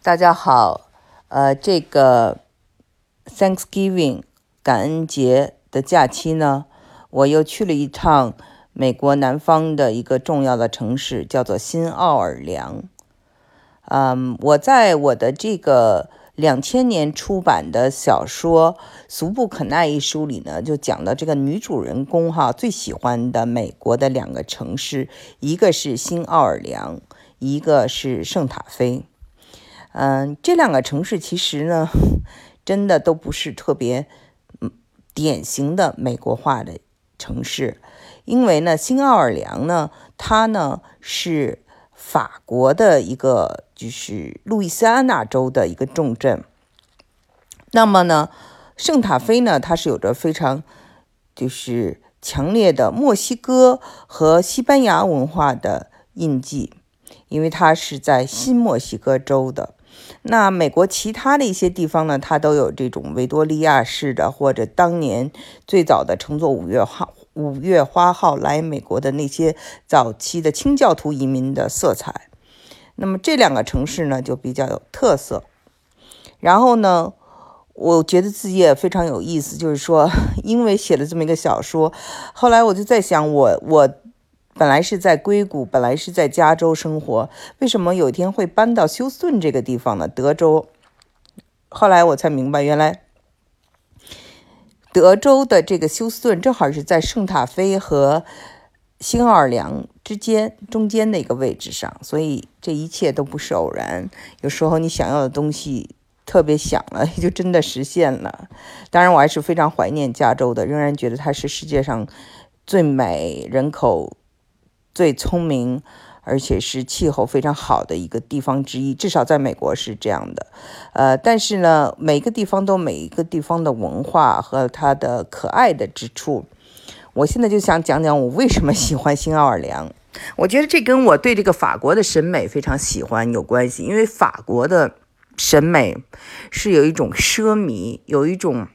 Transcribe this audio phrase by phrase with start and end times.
[0.00, 0.88] 大家好，
[1.26, 2.38] 呃，这个
[3.26, 4.22] Thanksgiving
[4.62, 6.66] 感恩节的假期呢，
[7.10, 8.32] 我又去了一趟
[8.72, 12.84] 美国南方的一个重要的城市，叫做新奥尔良。
[13.88, 18.74] 嗯，我在我的这个两千年出版的小说
[19.08, 25.08] 《俗不可耐》一书里呢，就讲到这个女主人公哈最喜欢的美国的两个城市，
[25.40, 27.00] 一个是新奥尔良，
[27.40, 29.04] 一个是圣塔菲。
[30.00, 31.88] 嗯，这两个城市其实呢，
[32.64, 34.06] 真的都不是特别
[35.12, 36.78] 典型的美国化的
[37.18, 37.80] 城市，
[38.24, 46.44] 因为呢，新奥尔良呢，它呢是法国的一个，就是路易斯安那州的一个重镇。
[47.72, 48.30] 那么呢，
[48.76, 50.62] 圣塔菲呢，它是有着非常
[51.34, 56.72] 就是强烈的墨西哥和西班牙文化的印记，
[57.26, 59.74] 因为它是在新墨西哥州的。
[60.22, 65.30] 那美国其他的一些地方呢，它都有这种维多利亚式的，或者当年
[65.66, 69.54] 最早的乘坐五月号五月花号来美国的那些
[69.86, 72.28] 早期的清教徒移民的色彩。
[72.96, 75.44] 那么这两个城市呢，就比较有特色。
[76.40, 77.12] 然后呢，
[77.74, 80.10] 我觉得自己也非常有意思，就是说，
[80.42, 81.92] 因为写了这么一个小说，
[82.32, 83.88] 后来我就在想，我我。
[84.58, 90.08] 本来是在硅谷，本来是在加州生活，为什么有一天会搬到休斯顿这个地方呢？
[90.08, 90.66] 德州。
[91.68, 93.02] 后来我才明白，原来
[94.92, 98.24] 德州的这个休斯顿正好是在圣塔菲和
[98.98, 104.10] 新奥尔良之间中间的一个位置上，所以这一切都不是偶然。
[104.40, 105.94] 有时候你想要的东西
[106.26, 108.48] 特别想了， 就真的实现了。
[108.90, 112.08] 当然，我还是非常怀念加州的，仍然觉得它是世界上
[112.66, 114.16] 最美、人口。
[114.98, 115.80] 最聪明，
[116.22, 120.48] 而且是气候非常好的一个地方之一，至少在美国是这样的。
[120.92, 126.46] 呃，但是呢，每个地方都每一个地方的文化和它的可爱的之处。
[127.12, 129.88] 我现在就想讲讲我为什么喜欢新奥尔良。
[130.34, 134.96] 我觉得这跟我对这个法国的审美非常喜欢有关系，因为法国的
[135.36, 135.96] 审美
[136.50, 138.66] 是有一种奢靡，有一种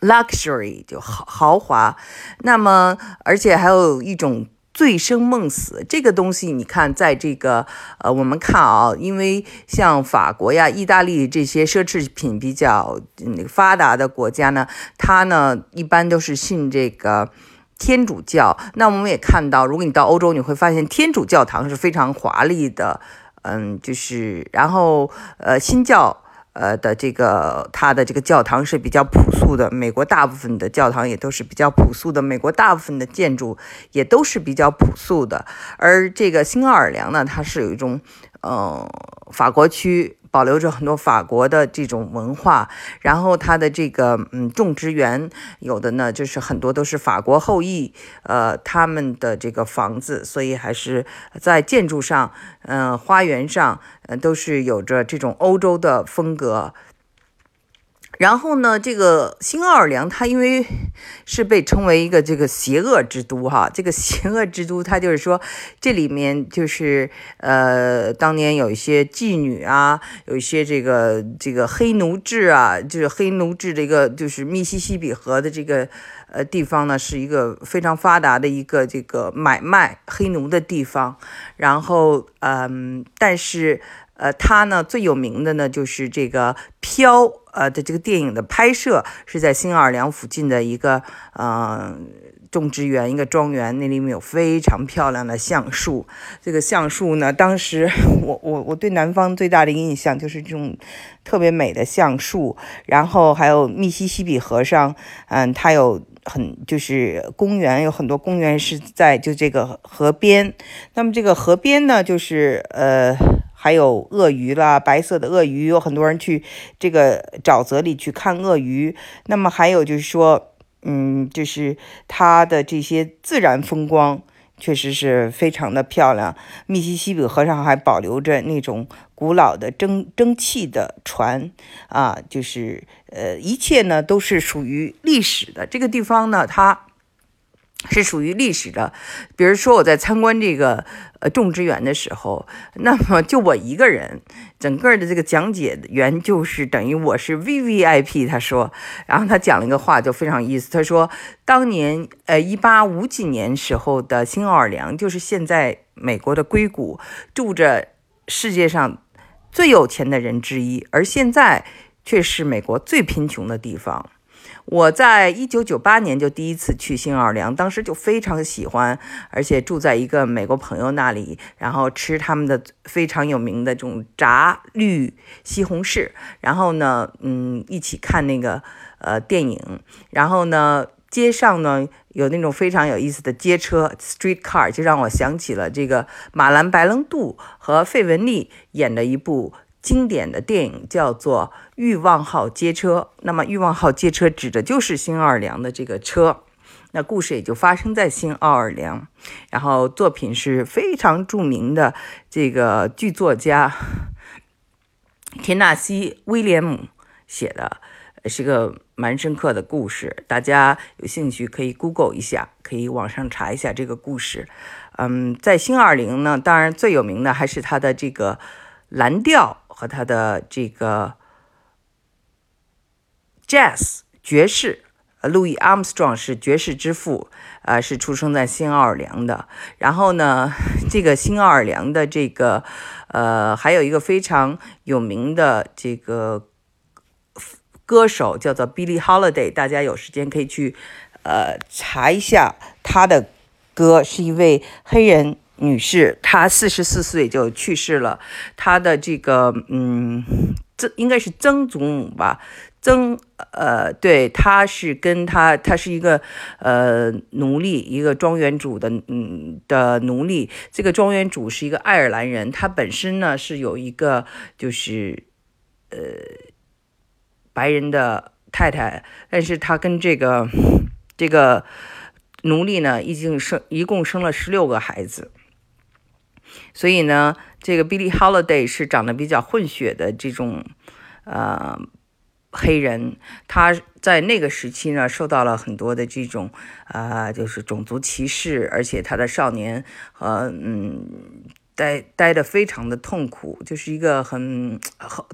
[0.00, 1.98] luxury 就豪豪华，
[2.38, 2.96] 那么
[3.26, 4.46] 而且还有一种。
[4.72, 7.66] 醉生梦死这个东西，你看，在这个
[7.98, 14.66] 呃，我们看啊，因为像法国呀、意大利这些奢侈品比较那个发达的国家呢，
[14.96, 17.30] 它呢一般都是信这个
[17.78, 18.56] 天主教。
[18.74, 23.00] 那我们也看到，如果你到欧洲，你会发现天主教堂是非常华丽的，
[23.42, 26.22] 嗯，就是然后呃新教。
[26.52, 29.70] 呃的这个，它的这个教堂是比较朴素的。
[29.70, 33.56] 美国大部分的教堂也都是比较朴素的，美国大部分的建筑
[33.92, 35.46] 也都是比较朴素的。
[35.78, 38.00] 而这个新奥尔良呢，它是有一种，
[38.42, 38.88] 呃，
[39.30, 40.16] 法国区。
[40.32, 42.68] 保留着很多法国的这种文化，
[43.00, 45.28] 然后它的这个嗯种植园
[45.58, 47.92] 有的呢，就是很多都是法国后裔，
[48.22, 51.04] 呃，他们的这个房子，所以还是
[51.40, 52.30] 在建筑上，
[52.62, 56.72] 嗯，花园上，嗯，都是有着这种欧洲的风格。
[58.20, 60.66] 然后呢，这个新奥尔良，它因为
[61.24, 65.40] 是被称为一个这个邪恶之都，哈，这个邪恶之都，它就是说，
[65.80, 67.08] 这里面就是
[67.38, 75.88] 呃，当年有一些妓女啊，有一些这个这个黑奴制啊，就是黑奴制的一个，就是密西西比河的这个
[76.30, 81.16] 呃地方呢，是一个非常发达的一个这个买卖黑奴的地方。
[81.56, 83.80] 然后，嗯，但是。
[84.20, 91.96] 呃，它呢最有名的呢就是这个飘呃的这个电影的拍摄是在新奥尔良附近的一个呃
[92.50, 96.06] 种植园，一个庄园，那里面有非常漂亮的橡树。
[96.42, 97.88] 这个橡树呢，当时
[98.22, 100.76] 我我我对南方最大的印象就是这种
[101.24, 104.94] 特别美的橡树，然后还有密西西比河上，
[105.28, 110.52] 嗯，它有很就是公园，有很多公园是在就这个河边。
[110.94, 113.16] 那么这个河边呢，就是呃。
[113.62, 116.42] 还有鳄鱼啦，白色的鳄鱼，有很多人去
[116.78, 118.96] 这个沼泽里去看鳄鱼。
[119.26, 121.76] 那么还有就是说，嗯，就是
[122.08, 124.22] 它的这些自然风光
[124.56, 126.34] 确实是非常的漂亮。
[126.64, 131.52] 密西西比河上还保留着那种古老的蒸蒸汽的船
[131.90, 135.66] 啊，就是呃，一切呢都是属于历史的。
[135.66, 136.86] 这个地方呢，它。
[137.88, 138.92] 是属于历史的，
[139.36, 140.84] 比如说我在参观这个
[141.20, 144.20] 呃种植园的时候，那么就我一个人，
[144.58, 148.26] 整个的这个讲解员就是等于我是 V V I P。
[148.26, 148.70] 他说，
[149.06, 151.10] 然后他讲了一个话就非常有意思，他说
[151.46, 157.00] 当年呃一八五几年时候的新奥尔良，就是现在美国的硅谷，
[157.32, 157.88] 住着
[158.28, 159.02] 世界上
[159.50, 161.64] 最有钱的人之一，而现在
[162.04, 164.10] 却是美国最贫穷的地方。
[164.70, 168.96] 我在一九九八年就第一次去新奥尔良，当时就非常喜欢，
[169.30, 175.12] 而且住在一个美国朋友那里，然后吃他们的非常有名的这种炸绿
[175.42, 178.62] 西红柿，然后呢，嗯，一起看那个
[178.98, 179.80] 呃电影，
[180.10, 189.52] 然后呢，街上呢有那种非常有意思的街车 （street car），就让我想起了这个马兰白兰度和费雯丽演的一部。
[189.82, 196.42] 经典的电影叫做《欲望号街车》，那么《欲望号街车》指的就是新奥尔良的这个车，
[196.92, 199.08] 那故事也就发生在新奥尔良。
[199.50, 201.94] 然后作品是非常著名的
[202.28, 203.74] 这个剧作家
[205.42, 206.88] 田纳西·威廉姆
[207.26, 207.78] 写的，
[208.26, 210.24] 是个蛮深刻的故事。
[210.26, 214.46] 大家有兴趣可以 Google 一下，可以网上查一下这个故事。
[214.98, 218.38] 嗯，在新奥尔良呢，当然最有名的还是它的这个
[218.90, 219.56] 蓝调。
[219.80, 221.14] 和他的这个
[223.46, 224.84] jazz 爵士，
[225.22, 227.30] 呃，路易阿姆斯壮是爵士之父，
[227.62, 229.48] 呃，是出生在新奥尔良的。
[229.78, 230.52] 然后呢，
[230.90, 232.62] 这个新奥尔良的这个，
[233.08, 236.46] 呃，还有一个非常有名的这个
[237.86, 240.76] 歌手叫做 Billie Holiday，大家有时间可以去
[241.22, 243.30] 呃查一下他的
[243.72, 245.38] 歌，是一位黑人。
[245.60, 248.18] 女士，她四十四岁就去世了。
[248.56, 250.24] 她的这个，嗯，
[250.76, 252.40] 曾应该是曾祖母吧？
[252.82, 253.18] 曾，
[253.52, 256.22] 呃，对，她是跟她，她是一个，
[256.60, 260.48] 呃，奴隶，一个庄园主的，嗯的奴隶。
[260.72, 264.24] 这个庄园主是一个爱尔兰人，他本身呢是有一个，
[264.56, 265.24] 就是，
[265.90, 265.98] 呃，
[267.52, 270.48] 白人的太太，但是他跟这个
[271.18, 271.66] 这个
[272.44, 275.30] 奴隶呢，已经生一共生了十六个孩子。
[276.74, 280.64] 所以呢，这个 Billy Holiday 是长得比较混血的这种，
[281.24, 281.78] 呃，
[282.52, 283.16] 黑人。
[283.48, 286.50] 他在那个时期呢，受到了很多的这种，
[286.86, 289.84] 啊，就是种族歧视，而且他的少年，
[290.18, 291.44] 呃，嗯，
[291.80, 294.78] 待待的非常的痛苦，就是一个很，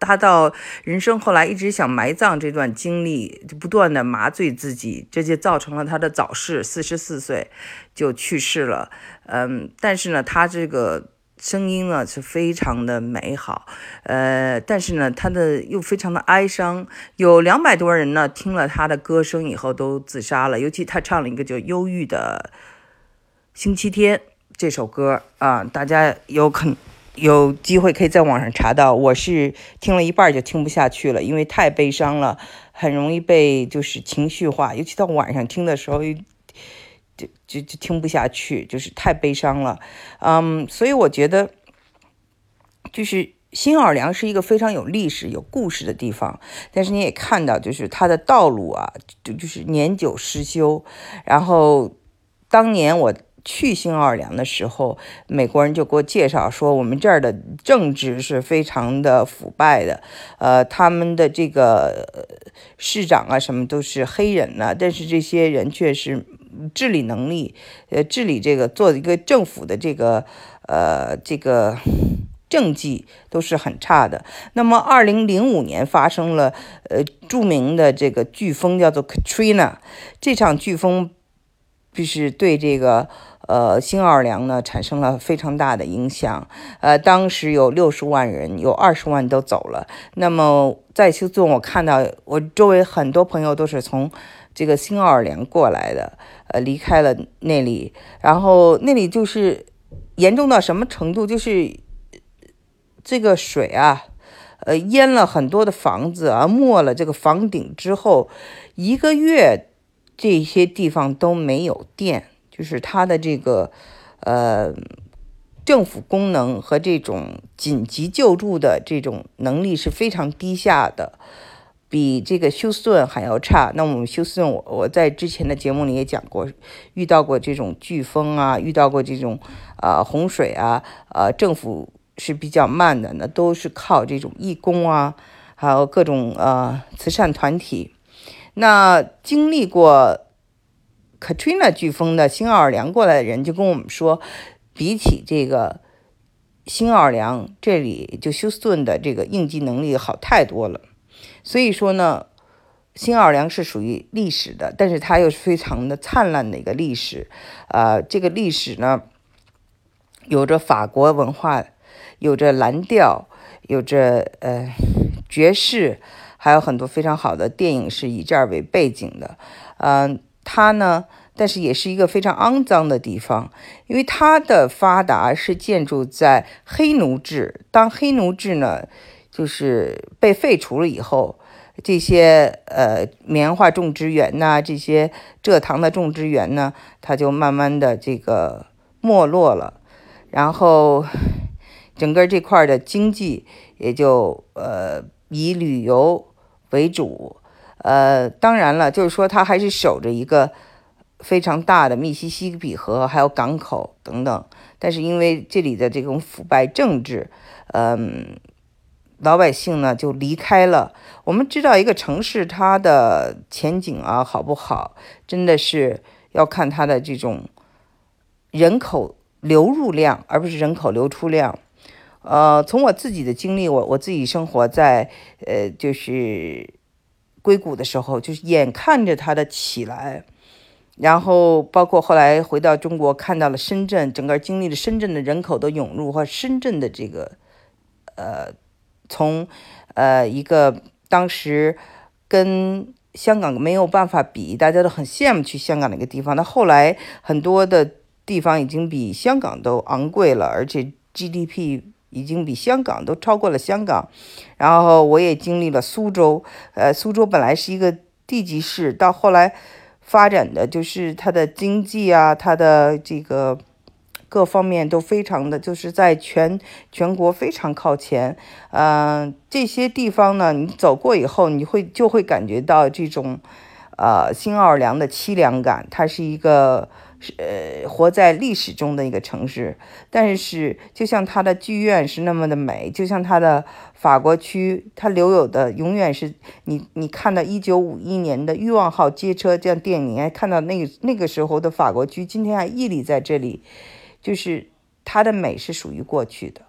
[0.00, 0.52] 他到
[0.82, 7.50] 人生后来一直想埋葬这段经历，就不断的麻醉自己，这就造成了他的早逝，四十四岁
[7.94, 8.90] 就去世了。
[9.26, 11.12] 嗯，但是呢，他这个。
[11.42, 13.66] 声音呢是非常的美好，
[14.04, 16.86] 呃，但是呢，他的又非常的哀伤。
[17.16, 22.52] 有两百多人呢听了他的歌声以后都自杀了，尤其他唱了一个叫《忧郁的
[23.54, 24.18] 星期天》
[24.56, 26.74] 这首歌啊，大家有可
[27.14, 28.94] 有机会可以在网上查到。
[28.94, 32.38] 我是听了一半就听不下去了，因为太悲伤了，
[32.72, 36.00] 很容易被就是情绪化，尤其到晚上听的时候。
[37.14, 39.78] 就就就听不下去，就是太悲伤了，
[40.20, 41.50] 嗯，所以我觉得，
[42.90, 46.40] 就是新奥尔良是一个非常有历史、有故事的地方。
[46.72, 50.82] 但是你也看到，就是它的道路啊，就就是年久失修。
[51.26, 51.94] 然后
[52.48, 53.14] 当年我
[53.44, 57.32] 去新奥尔良的时候，美国人就给我介绍说，我们这儿的
[57.64, 60.02] 政治是非常的腐败的，
[60.38, 62.06] 呃，他们的这个
[62.78, 66.24] 市长啊什么都是黑人呢，但是这些人却是。
[66.74, 67.54] 治理能力，
[67.88, 70.26] 呃，治理这个做一个政府的这个，
[70.68, 71.78] 呃，这个
[72.50, 74.22] 政绩都是很差的。
[74.52, 76.52] 那么，二零零五年发生了，
[76.90, 79.76] 呃，著名的这个飓风叫做 Katrina，
[80.20, 81.10] 这场飓风
[81.94, 83.08] 就是对这个，
[83.48, 86.48] 呃，新奥尔良呢产生了非常大的影响。
[86.80, 89.86] 呃，当时有六十万人，有二十万都走了。
[90.14, 94.10] 那么在休斯顿，我看到我周围很多朋友都是从
[94.54, 96.18] 这个新奥尔良过来的。
[96.48, 99.64] 呃，离开了那里，然后那里就是
[100.16, 101.26] 严重到什么程度？
[101.26, 101.74] 就是
[103.02, 104.04] 这个水啊，
[104.66, 108.28] 呃，淹了很多的房子啊，没了这个房顶之后，
[108.74, 109.68] 一个月
[110.14, 112.26] 这些地方都没有电，
[112.62, 113.72] 就是它的这个
[114.20, 114.72] 呃
[115.64, 121.18] 政府功能和这种紧急救助的这种能力是非常低下的。
[121.88, 123.72] 比这个休斯顿还要差。
[123.74, 126.48] 那我们休斯顿，我我在之前的节目里也讲过，
[126.94, 129.38] 遇到过这种飓风啊，遇到过这种
[129.76, 135.14] 啊洪水啊，呃，政府是比较慢的，那都是靠这种义工啊，
[135.54, 137.92] 还有各种呃慈善团体。
[138.54, 140.18] 那经历过
[141.22, 144.20] Katrina 飓风的新奥尔良过来的人就跟我们说，
[144.74, 145.80] 比起这个
[146.66, 150.80] 新奥尔良这里，就休斯顿的这个应急能力好太多了。
[151.44, 152.26] 所以说呢，
[152.96, 157.28] 新奥尔良是属于历史的，但是它又是非常的灿烂的一个历史。
[157.68, 159.02] 呃，这个历史呢，
[160.26, 161.64] 有着法国文化，
[162.18, 163.28] 有着蓝调，
[163.68, 164.74] 有着呃
[165.28, 166.00] 爵士，
[166.36, 169.38] 还有很多非常好的电影是以这儿为背景的。
[169.78, 171.04] 嗯，它呢，
[171.36, 173.50] 但是也是一个非常肮脏的地方，
[173.86, 177.60] 因为它的发达是建筑在黑奴制。
[177.70, 178.86] 当黑奴制呢，
[179.30, 181.38] 就是被废除了以后，
[181.82, 185.10] 这些呃棉花种植园呐，这些
[185.42, 188.66] 蔗糖的种植园呢，它就慢慢的这个
[189.00, 189.80] 没落了，
[190.30, 191.04] 然后
[191.96, 193.46] 整个这块的经济
[193.78, 196.26] 也就呃以旅游
[196.70, 197.36] 为主，
[197.82, 200.50] 呃，当然了，就是说它还是守着一个
[201.20, 204.44] 非常大的密西西比河，还有港口等等，
[204.78, 207.30] 但是因为这里的这种腐败政治，
[207.68, 208.38] 嗯。
[209.24, 210.92] 老百姓呢就离开了。
[211.22, 214.96] 我们知道一个城市它的前景啊好不好，
[215.28, 217.44] 真的是要看它的这种
[218.50, 221.56] 人口流入量，而不是人口流出量。
[222.22, 225.08] 呃，从我自己的经历，我我自己生活在
[225.46, 226.68] 呃就是
[227.42, 230.24] 硅谷的时候，就是眼看着它的起来，
[230.96, 237.32] 然后包括后来回到中国，看到了深圳，整个经历了深圳的人口的涌入和深圳的这个
[238.14, 238.52] 呃。
[239.08, 239.46] 从，
[239.92, 240.80] 呃，一个
[241.10, 241.76] 当时
[242.28, 246.34] 跟香港没有办法比，大家都很羡慕去香港那个地方。
[246.34, 247.90] 那后来很多的
[248.24, 251.82] 地方已经比香港都昂贵了，而且 GDP
[252.12, 254.08] 已经比香港都超过了香港。
[254.56, 259.54] 然后我也经历了苏州，呃，苏州本来是一个地级市，到后来
[260.00, 263.58] 发展的就是它的经济啊，它的这个。
[264.28, 266.58] 各方面都非常的，就是在全
[266.90, 268.34] 全国非常靠前，
[268.70, 273.38] 嗯，这些地方呢，你走过以后，你会就会感觉到这种，
[273.98, 275.86] 呃，新奥尔良的凄凉感。
[275.90, 276.88] 它是一个，
[277.36, 279.76] 呃，活在历史中的一个城市，
[280.10, 283.64] 但是就像它的剧院是那么的美，就像它的
[283.94, 293.62] 法国区，它留有的永远是你你看到一九五一年的欲望号街车这样电影，还看到那个那个时候的法国区，今天还屹立在这里。
[294.20, 294.68] 就是
[295.04, 296.62] 它的美是属于过去的。